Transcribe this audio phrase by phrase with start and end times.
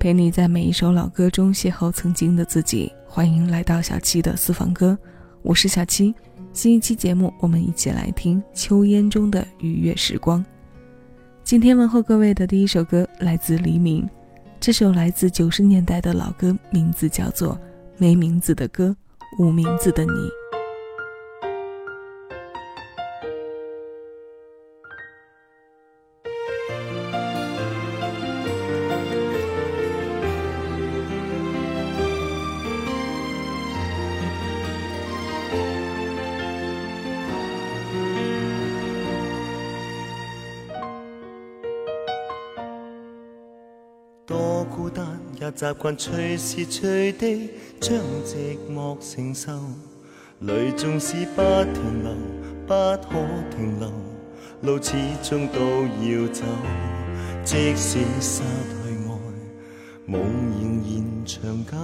[0.00, 2.90] 陪你在每一首老歌中邂逅曾经的自己。
[3.06, 4.98] 欢迎来到小七的私房歌，
[5.42, 6.14] 我是小七。
[6.54, 10.42] 新一期节目，我们一起来听秋烟中的愉悦时光。
[11.44, 14.08] 今天问候各位的第一首歌来自黎明，
[14.58, 17.54] 这首来自九十年代的老歌，名字叫做
[17.98, 18.96] 《没名字的歌，
[19.38, 20.10] 无名字的你》。
[45.54, 47.50] 习惯随时随地
[47.80, 49.52] 将寂寞承受，
[50.40, 52.12] 泪纵使不停留，
[52.66, 53.18] 不可
[53.56, 53.90] 停留，
[54.62, 56.44] 路始终都要走。
[57.44, 58.44] 即使失去
[59.06, 59.10] 爱，
[60.06, 60.20] 梦
[60.60, 61.76] 仍然长久。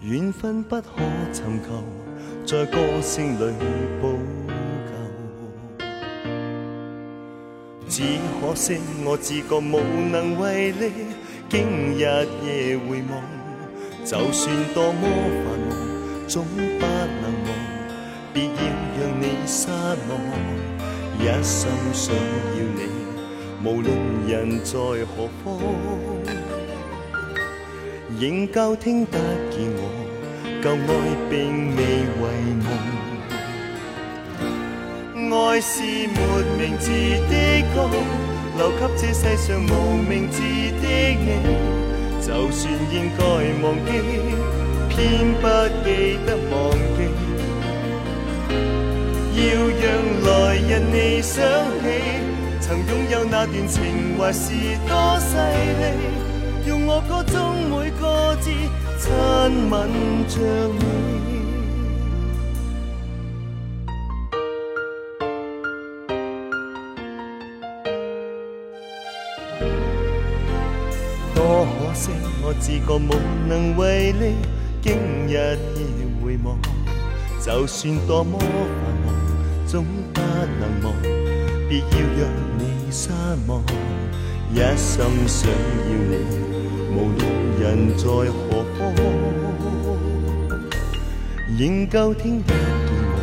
[0.00, 0.88] 缘分不可
[1.32, 1.82] 寻求，
[2.46, 3.54] 在歌声里
[4.00, 4.53] 补。
[7.96, 8.02] 只
[8.40, 9.78] 可惜我自觉无
[10.10, 10.90] 能为力，
[11.48, 12.00] 经日
[12.44, 13.22] 夜回望，
[14.04, 15.06] 就算多么
[15.44, 16.84] 繁忙，总不
[17.22, 17.48] 能忘。
[18.32, 18.50] 别要
[18.98, 19.68] 让你失
[20.08, 20.10] 望，
[21.20, 22.82] 一心想要你，
[23.64, 23.86] 无论
[24.26, 25.62] 人在何方，
[28.18, 29.20] 仍旧听得
[29.52, 29.82] 见我，
[30.60, 30.90] 旧爱
[31.30, 33.13] 并未遗忘。
[35.34, 36.18] 爱是没
[36.56, 36.90] 名字
[37.28, 37.90] 的歌，
[38.56, 41.26] 留给这世上无名字的你。
[42.20, 43.22] 就算应该
[43.62, 43.88] 忘记，
[44.88, 45.44] 偏不
[45.84, 46.52] 记得忘
[46.96, 46.98] 记。
[49.36, 49.42] 要
[49.80, 49.82] 让
[50.24, 51.42] 来日你想
[51.82, 51.84] 起，
[52.60, 54.52] 曾拥有那段情怀是
[54.88, 55.36] 多犀
[55.80, 56.68] 利。
[56.68, 57.34] 用我歌中
[57.68, 58.50] 每个字
[58.98, 59.10] 亲
[59.68, 59.74] 吻
[60.28, 60.34] 着
[60.78, 61.13] 你。
[72.60, 73.14] 自觉无
[73.48, 74.34] 能为力，
[74.80, 75.58] 经日夜
[76.22, 76.58] 回望，
[77.40, 78.48] 就算多么繁
[79.04, 79.14] 忙，
[79.66, 80.92] 总不能忘。
[81.68, 81.84] 别要
[82.18, 82.20] 让
[82.58, 83.10] 你失
[83.46, 83.62] 望，
[84.52, 85.54] 一心想要
[86.10, 86.12] 你，
[86.94, 87.20] 无论
[87.60, 87.62] 人
[87.96, 88.80] 在何方，
[91.58, 93.14] 仍旧听得见我，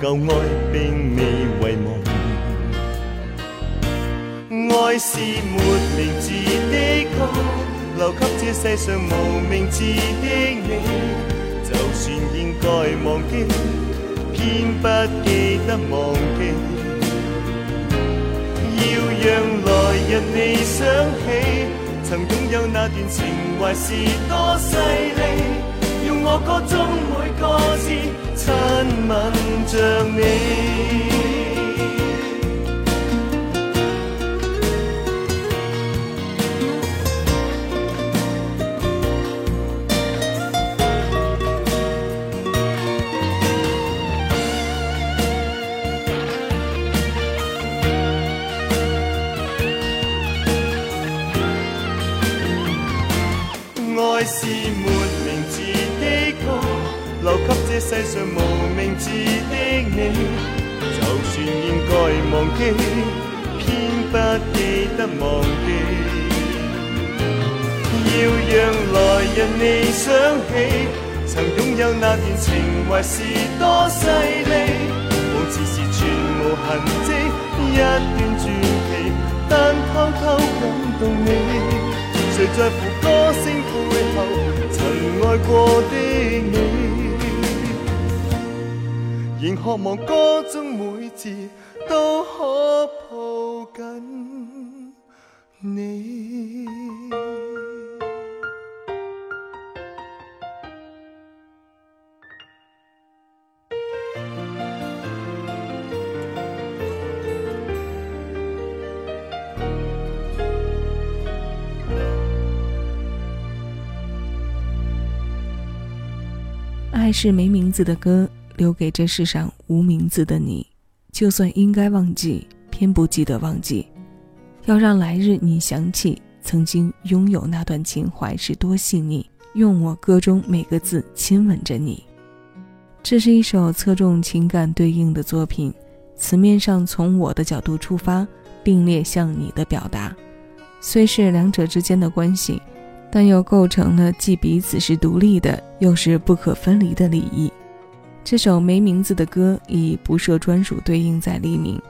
[0.00, 0.28] 旧爱
[0.72, 0.74] 并
[1.16, 1.18] 未
[1.60, 1.88] 遗忘。
[4.72, 5.56] 爱是没
[5.96, 6.26] 名字
[6.70, 6.74] 的
[7.16, 7.18] 歌。
[7.96, 10.26] 留给这世上无名字的
[10.66, 10.68] 你，
[11.64, 12.02] 就算
[12.34, 12.66] 应该
[13.04, 13.32] 忘记，
[14.32, 14.84] 偏不
[15.24, 15.28] 记
[15.66, 16.40] 得忘记。
[18.82, 18.92] 要
[19.22, 19.26] 让
[19.64, 19.68] 来
[20.08, 20.76] 日你想
[21.20, 21.26] 起，
[22.04, 23.16] 曾拥有那段情
[23.60, 23.92] 怀是
[24.28, 25.20] 多犀利。
[26.06, 26.72] 用我歌中
[27.10, 27.42] 每个
[27.76, 27.84] 字
[28.34, 28.40] 亲
[29.06, 29.10] 吻
[29.66, 29.74] 着
[30.16, 31.49] 你。
[62.60, 63.64] 偏
[64.10, 64.14] 不
[64.52, 64.56] 记
[64.98, 65.68] 得忘记。
[68.12, 68.54] 要让
[68.92, 68.96] 来
[69.34, 69.62] 日你
[69.92, 70.04] 想
[70.46, 70.50] 起，
[71.26, 72.44] 曾拥有那段情
[72.86, 73.12] 怀是
[73.58, 74.52] 多犀利。
[75.32, 75.98] 往事是全
[76.36, 76.66] 无痕
[77.06, 77.08] 迹，
[77.62, 78.44] 一段传奇，
[79.48, 79.52] 但
[79.88, 80.62] 偷偷感
[80.98, 81.26] 动你。
[82.36, 83.42] 谁在乎歌声
[83.90, 84.18] 背后
[84.70, 84.76] 曾
[85.22, 85.48] 爱过
[85.90, 85.92] 的
[86.52, 86.54] 你？
[89.40, 91.22] 仍渴望歌中每字
[91.90, 94.94] 都可抱紧
[95.58, 96.64] 你。
[116.92, 118.30] 爱是没名字的歌。
[118.60, 120.66] 留给这世上无名字的你，
[121.12, 123.86] 就算应该忘记，偏不记得忘记。
[124.66, 129.24] 要让来日你想起曾经拥有那段情怀是多细腻。
[129.54, 132.04] 用我歌中每个字亲吻着你。
[133.02, 135.74] 这是一首侧重情感对应的作品，
[136.14, 138.24] 词面上从我的角度出发，
[138.62, 140.14] 并列向你的表达。
[140.80, 142.62] 虽是两者之间的关系，
[143.10, 147.52] 但又构成了既彼此是独立的，又是不可分离的利益。
[148.22, 151.80] 这首没名字的歌以不设专属对应在黎明，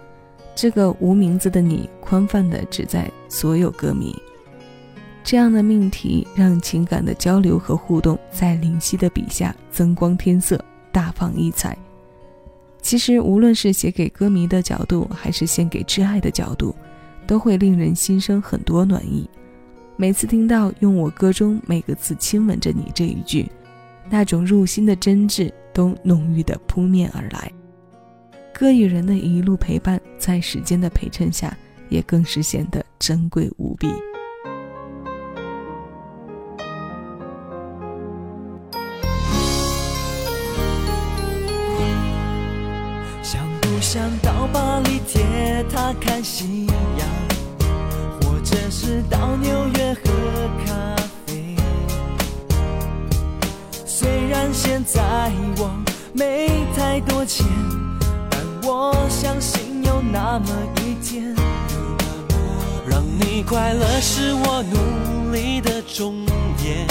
[0.55, 4.15] 这个无名字的你，宽泛的指在所有歌迷。
[5.23, 10.59] 这样的命题让情感的交流和互动在林夕的笔下增光添色，
[10.91, 11.77] 大放异彩。
[12.81, 16.75] 其实，无论是写给歌迷的角度，还是献给挚爱的角度，
[17.27, 19.29] 都会令人心生很多暖意。
[19.97, 23.47] 每次听到“用我歌中每个字亲吻着你”这一句，
[24.09, 27.51] 那种入心的真挚都浓郁的扑面而来。
[28.53, 31.57] 歌与人的一路陪伴，在时间的陪衬下，
[31.89, 33.89] 也更是显得珍贵无比。
[43.23, 47.09] 想不想到巴黎铁塔看夕阳，
[48.21, 50.03] 或者是到纽约喝
[50.67, 50.90] 咖
[54.53, 55.01] 现在
[55.59, 55.71] 我
[56.13, 57.47] 没太多钱，
[58.31, 61.35] 但我相信有那么一天，
[62.87, 66.27] 让你快乐是我努力的终
[66.59, 66.87] 点。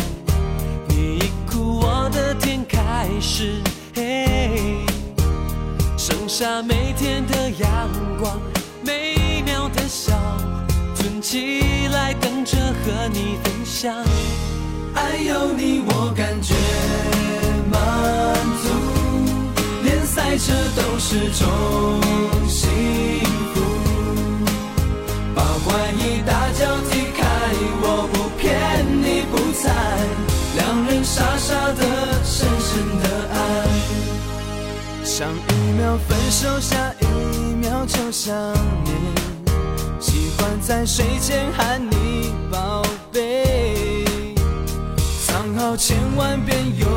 [0.88, 3.61] 你一哭，我的天开始
[3.94, 4.85] 黑。
[5.97, 7.89] 剩下每天的阳
[8.19, 8.39] 光，
[8.83, 10.13] 每秒的笑，
[10.95, 13.94] 存起来等着和你分享。
[14.95, 16.56] 爱有你，我感觉
[20.30, 21.48] 连塞车都是种
[22.48, 22.70] 幸
[23.52, 23.62] 福。
[25.34, 27.26] 把怀疑大脚踢开，
[27.81, 29.74] 我不骗你不猜，
[30.56, 31.81] 两人傻傻的，
[32.24, 32.70] 深深
[33.02, 33.36] 的爱。
[35.04, 37.06] 上一秒分手，下一
[37.56, 38.31] 秒就想
[38.84, 38.94] 念。
[40.00, 44.06] 喜欢在睡前喊你宝贝，
[45.26, 46.88] 藏好千万遍，永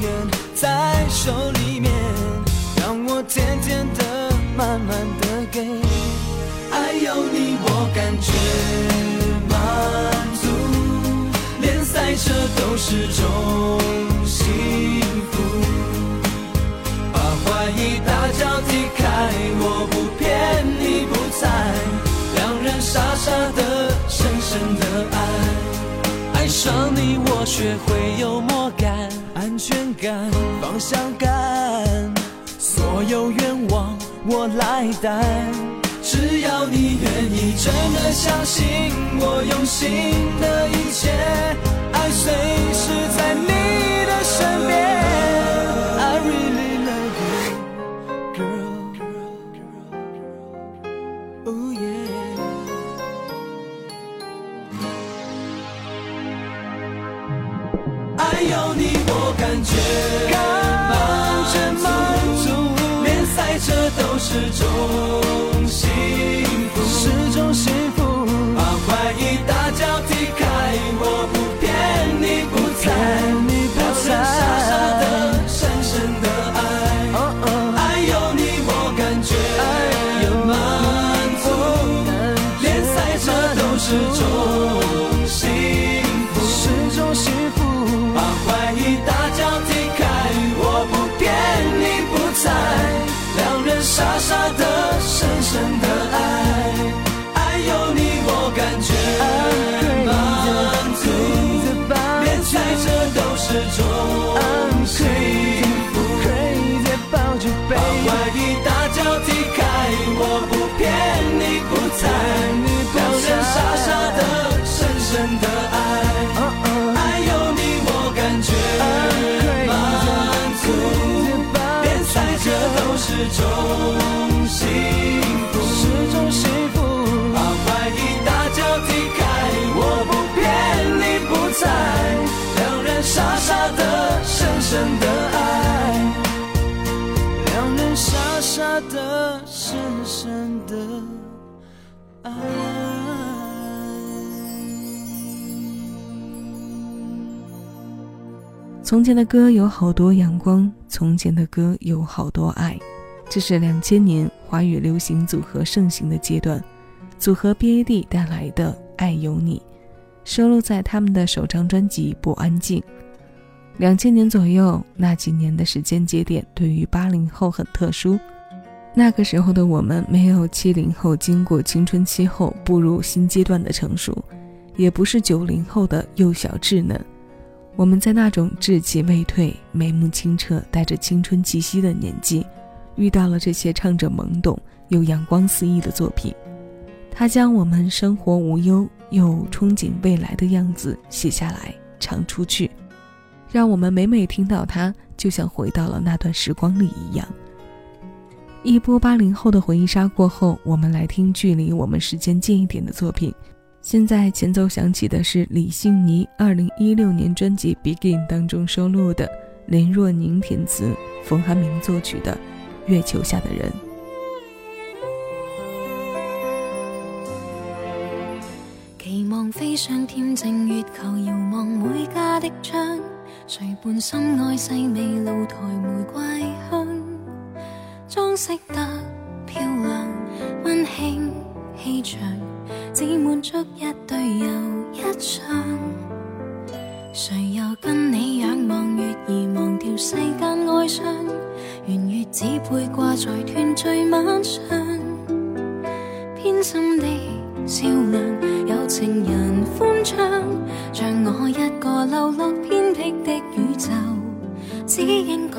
[0.00, 0.10] 远
[0.54, 1.57] 在手里
[12.90, 13.78] 是种
[14.24, 15.42] 幸福。
[17.12, 19.04] 把怀疑大脚踢开，
[19.60, 21.46] 我不骗你不猜，
[22.34, 26.40] 两人傻傻的，深深的爱。
[26.40, 30.30] 爱上你，我学会幽默感、安全感、
[30.62, 31.30] 方向感，
[32.58, 35.22] 所有愿望我来担。
[36.02, 38.64] 只要你愿意，真的相信
[39.20, 39.90] 我用心
[40.40, 41.12] 的一切，
[41.92, 42.32] 爱随
[64.58, 64.66] 种
[65.68, 65.88] 幸
[66.74, 66.98] 福，是
[67.32, 67.98] 种幸福。
[68.56, 70.40] 把怀疑大脚踢开，
[70.98, 71.02] 我
[71.32, 71.64] 不骗
[72.20, 72.84] 你不猜，
[73.46, 74.36] 你不猜傻
[74.68, 74.70] 傻
[75.00, 75.02] 的，
[75.46, 76.60] 深深的爱。
[77.76, 79.30] 爱有你，我感觉
[80.44, 80.50] 满
[81.42, 81.46] 足，
[82.62, 83.86] 连赛车都是
[84.18, 84.37] 种。
[94.28, 94.62] 傻傻的，
[95.00, 96.16] 深深的爱，
[97.32, 98.92] 爱有你，我感觉
[100.04, 100.10] 满
[101.00, 101.02] 足，
[102.24, 102.52] 连踩
[102.84, 103.80] 着都是种
[104.84, 104.96] 幸
[105.94, 105.96] 福。
[107.70, 108.06] 把怀
[108.36, 109.60] 疑大脚踢开，
[110.20, 110.84] 我不骗
[111.40, 112.00] 你不猜，
[112.94, 113.56] 两人傻
[113.86, 114.20] 傻的，
[114.66, 115.08] 深深
[115.40, 115.76] 的爱，
[117.00, 118.46] 爱有你，我感觉
[119.66, 119.72] 满
[120.60, 120.62] 足，
[121.82, 122.12] 连踩
[122.44, 123.06] 着都是
[123.40, 124.17] 种。
[139.68, 140.74] 深深的
[142.22, 142.32] 爱。
[148.82, 152.78] 从前的歌有好多阳光，从前的歌有好多爱。
[153.28, 156.64] 这是两千年华语流行组合盛行的阶段，
[157.18, 159.58] 组合 BAD 带来的《爱有你》，
[160.24, 162.80] 收录在他们的首张专辑《不安静》。
[163.76, 168.18] 两千年左右那几年的时间节点，对于八零后很特殊。
[168.94, 174.16] 那个时候的我们，没有七零后经过青春期后步入新阶段的成熟，
[174.76, 177.00] 也不是九零后的幼小稚嫩。
[177.76, 182.44] 我们在那种稚气未退、眉目清澈、带着青春气息的年纪，
[182.96, 186.34] 遇到了这些唱着懵懂又阳光肆意的作品。
[187.08, 192.68] 他将我们生活无忧又憧憬未来的样子写下来，唱出去，
[193.52, 197.28] 让我们每每听到它，就像回到了那段时光里一样。
[198.64, 203.32] 一波八零后的回忆杀过后，我们来听距离我们时间近一点的作品。
[203.80, 209.30] 现在前奏响起的是李信妮2016年专辑《Begin》当中收录的
[209.66, 210.92] 林若宁填词、
[211.24, 212.36] 冯寒明作曲的
[212.90, 213.70] 《月球下的人》。
[218.98, 222.98] 期望飞上天静月球，遥望每家的窗，
[223.46, 226.22] 谁伴心爱细味露台玫瑰
[226.70, 226.86] 香，
[228.18, 228.74] 装饰得
[229.46, 230.08] 漂亮，
[230.64, 231.30] 温馨
[231.80, 232.20] 气场。
[232.92, 234.46] 只满足一对又
[234.92, 235.48] 一双，
[237.12, 241.06] 谁又跟你仰望月儿忘掉世间哀伤？
[241.86, 244.60] 圆月只配挂在团聚晚上，
[246.36, 247.06] 偏心的
[247.66, 248.20] 照亮，
[248.66, 250.18] 有情人欢唱，
[250.92, 253.92] 像我一个流落偏僻的宇宙，
[254.88, 255.56] 只应该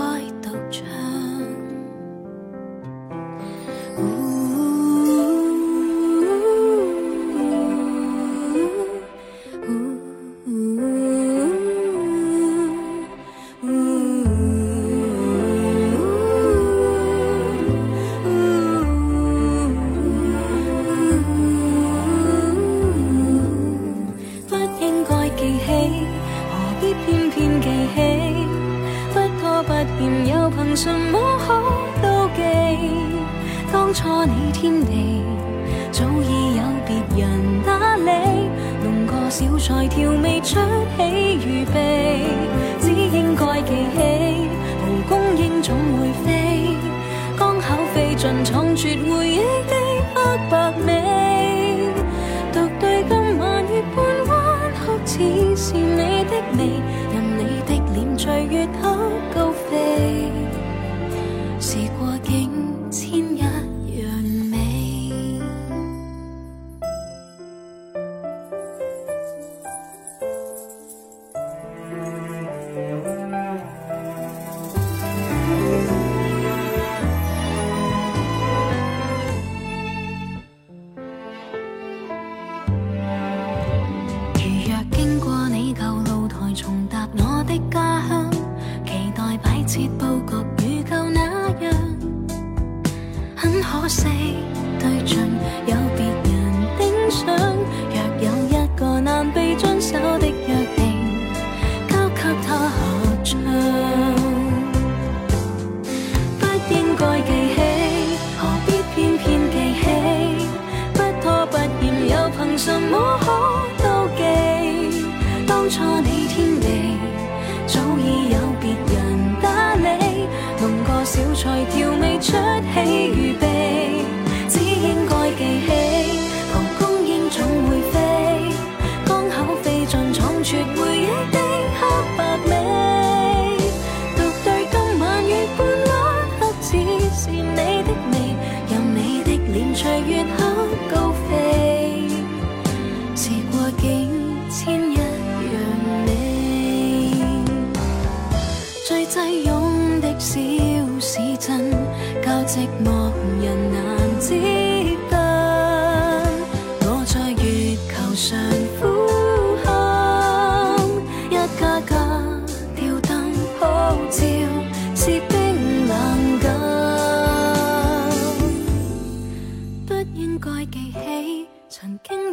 [55.80, 56.82] 你的眉，
[57.14, 58.68] 任你的脸随月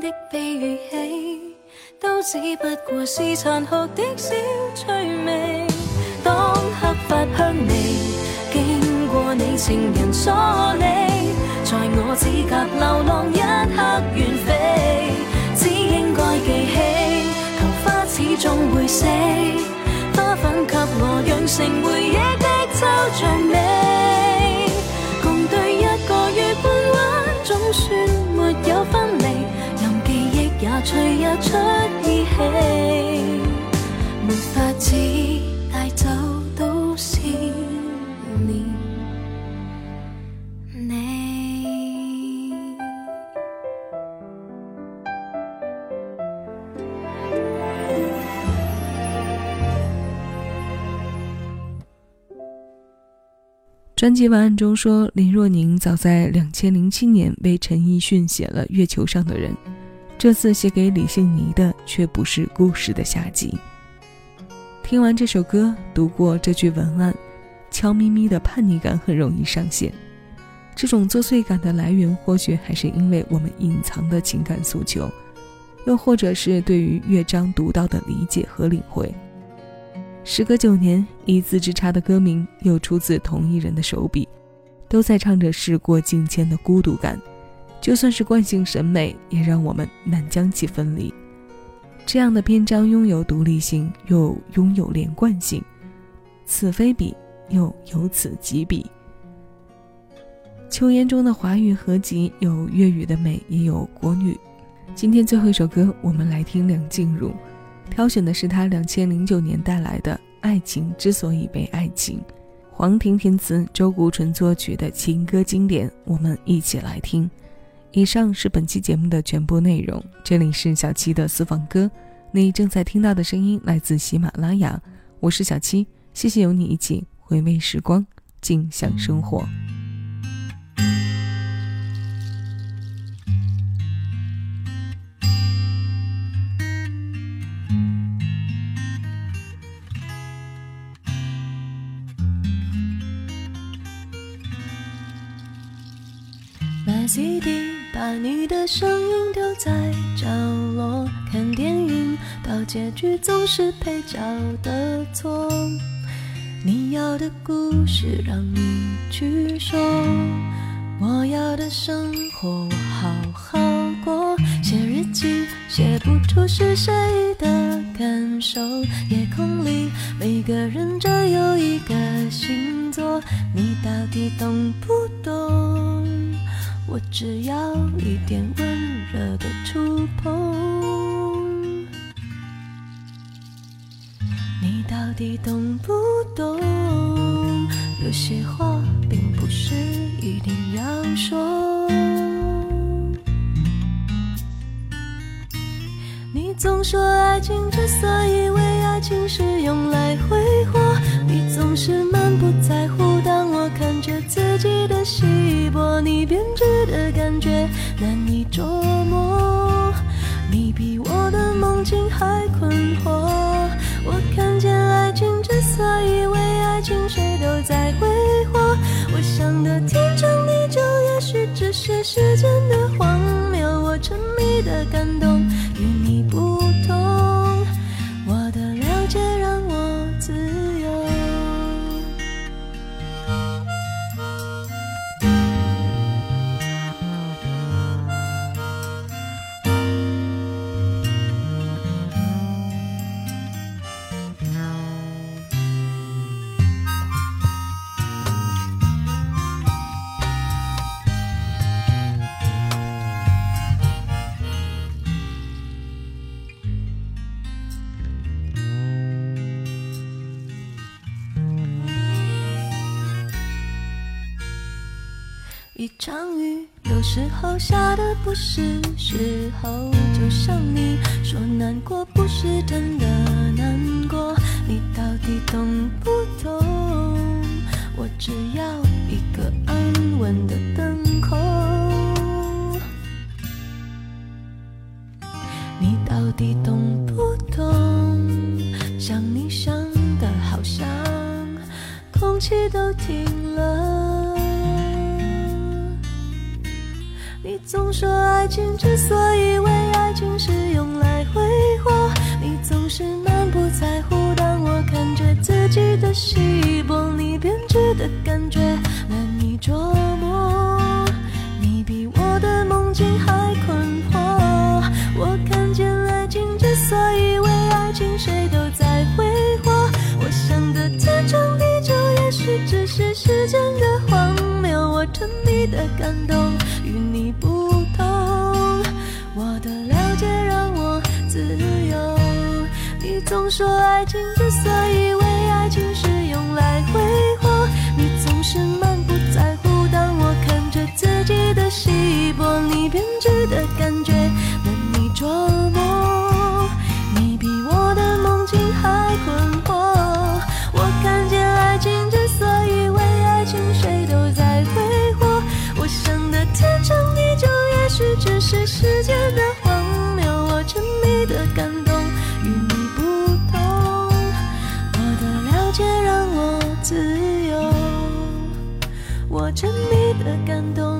[0.00, 1.56] 的悲与喜，
[2.00, 4.34] 都只不过是残酷的小
[4.74, 4.86] 趣
[5.24, 5.66] 味。
[6.22, 7.72] 当黑发香味
[8.52, 10.32] 经过你情人所
[10.74, 10.84] 理，
[11.64, 13.38] 在我指甲流浪一
[13.74, 13.76] 刻
[14.14, 14.48] 远飞，
[15.56, 16.76] 只应该记起，
[17.58, 19.06] 桃花始终会死，
[20.14, 22.80] 花粉给我养成回忆的抽
[23.14, 23.54] 象美，
[30.86, 31.58] 吹也出
[32.04, 32.38] 意气，
[34.24, 34.94] 没法子
[35.72, 36.06] 带走
[36.56, 37.18] 都是
[38.46, 38.66] 你。
[40.72, 42.54] 你
[53.96, 59.50] 专辑文案中说，林若宁早在两千零七年为陈奕迅写了《月球上的人》。
[60.18, 63.56] 这次写给李杏妮的却不是故事的下集。
[64.82, 67.14] 听完这首歌，读过这句文案，
[67.70, 69.92] 悄咪咪的叛逆感很容易上线。
[70.74, 75.10] 这种作祟感的来源，或许还是因为我们隐藏的情感诉求，
[75.86, 79.14] 又或者是对于乐章独到的理解和领会。
[80.24, 84.26] 时隔九年，一字之差的歌名又出自同一人的手笔，
[84.88, 87.20] 都在唱着事过境迁的孤独感。
[87.86, 91.14] 就算是惯性审美，也让我们难将其分离。
[92.04, 95.62] 这样的篇章拥有独立性，又拥有连贯性，
[96.44, 97.14] 此非彼，
[97.48, 98.84] 又由此及彼。
[100.68, 104.36] 秋烟中的华语合集，有粤语的美，也有国语。
[104.96, 107.32] 今天最后一首歌，我们来听梁静茹。
[107.88, 112.18] 挑选的是他两千零九年带来的《爱情之所以被爱情》，
[112.72, 117.30] 黄婷填词，周谷纯作曲的情歌经典，我们一起来听。
[117.92, 121.90] 以上是本期节目的全部内容，这里是小七的私房歌，
[122.30, 124.80] 你正在听到的声音来自喜马拉雅，
[125.18, 128.06] 我是小七，谢谢有你一起回味时光，
[128.42, 129.48] 静享生活。
[147.08, 147.65] CD，
[148.06, 149.72] 把你的声音丢在
[150.16, 150.28] 角
[150.76, 154.16] 落，看电影到结局总是配角
[154.62, 155.50] 的错。
[156.64, 158.60] 你要的故事让你
[159.10, 159.76] 去说，
[161.00, 162.68] 我要的生活
[163.00, 163.58] 好好
[164.04, 164.36] 过。
[164.62, 166.92] 写日记写不出是谁
[167.40, 168.60] 的感受，
[169.10, 169.90] 夜空里
[170.20, 171.92] 每个人只有一个
[172.30, 173.20] 星座，
[173.52, 176.15] 你到底懂不懂？
[176.96, 181.84] 我只要一点温热的触碰，
[184.62, 185.92] 你到底懂不
[186.34, 186.58] 懂？
[188.02, 188.80] 有些话
[189.10, 189.74] 并不是
[190.22, 191.86] 一定要说。
[196.32, 200.80] 你总说爱情之所以为爱情是用来挥霍，
[201.26, 203.05] 你总是满不在乎。
[204.56, 207.68] 当我看着自己的稀薄，你编织的感觉
[208.00, 209.92] 难以捉摸。
[210.50, 212.70] 你比我的梦境还困
[213.04, 213.10] 惑。
[214.04, 218.08] 我看见爱情之所以为爱情，谁都在挥
[218.52, 218.76] 霍。
[219.12, 223.20] 我想的天长地久，也许只是时间的荒
[223.52, 223.68] 谬。
[223.82, 225.45] 我沉迷的感动。
[266.06, 269.90] 场雨，有时候下的不是时候。
[270.14, 273.04] 就像你说难过不是真的
[273.56, 273.76] 难
[274.08, 274.32] 过，
[274.68, 276.08] 你到底懂不
[276.40, 276.64] 懂？
[277.96, 278.64] 我只要
[279.08, 279.76] 一个安
[280.20, 281.36] 稳的等候。
[285.80, 288.16] 你到底懂不懂？
[288.96, 289.74] 想你想
[290.20, 290.86] 的好像
[292.12, 293.24] 空气都停
[293.56, 293.95] 了。
[297.76, 301.42] 总说爱情之所以为爱情是用来挥
[301.84, 302.10] 霍，
[302.40, 304.16] 你总是满不在乎。
[304.34, 308.60] 当我看着自己的稀薄，你编织的感觉
[309.10, 309.76] 难以捉
[310.18, 311.04] 摸。
[311.60, 314.82] 你比我的梦境还困惑。
[315.18, 319.26] 我看见爱情之所以为爱情，谁都在挥
[319.62, 319.70] 霍。
[320.18, 324.80] 我想的天长地久，也许只是时间的荒谬。
[324.92, 326.34] 我沉迷的感动。
[333.56, 335.14] 说爱情之所以
[369.56, 370.95] 沉迷的感动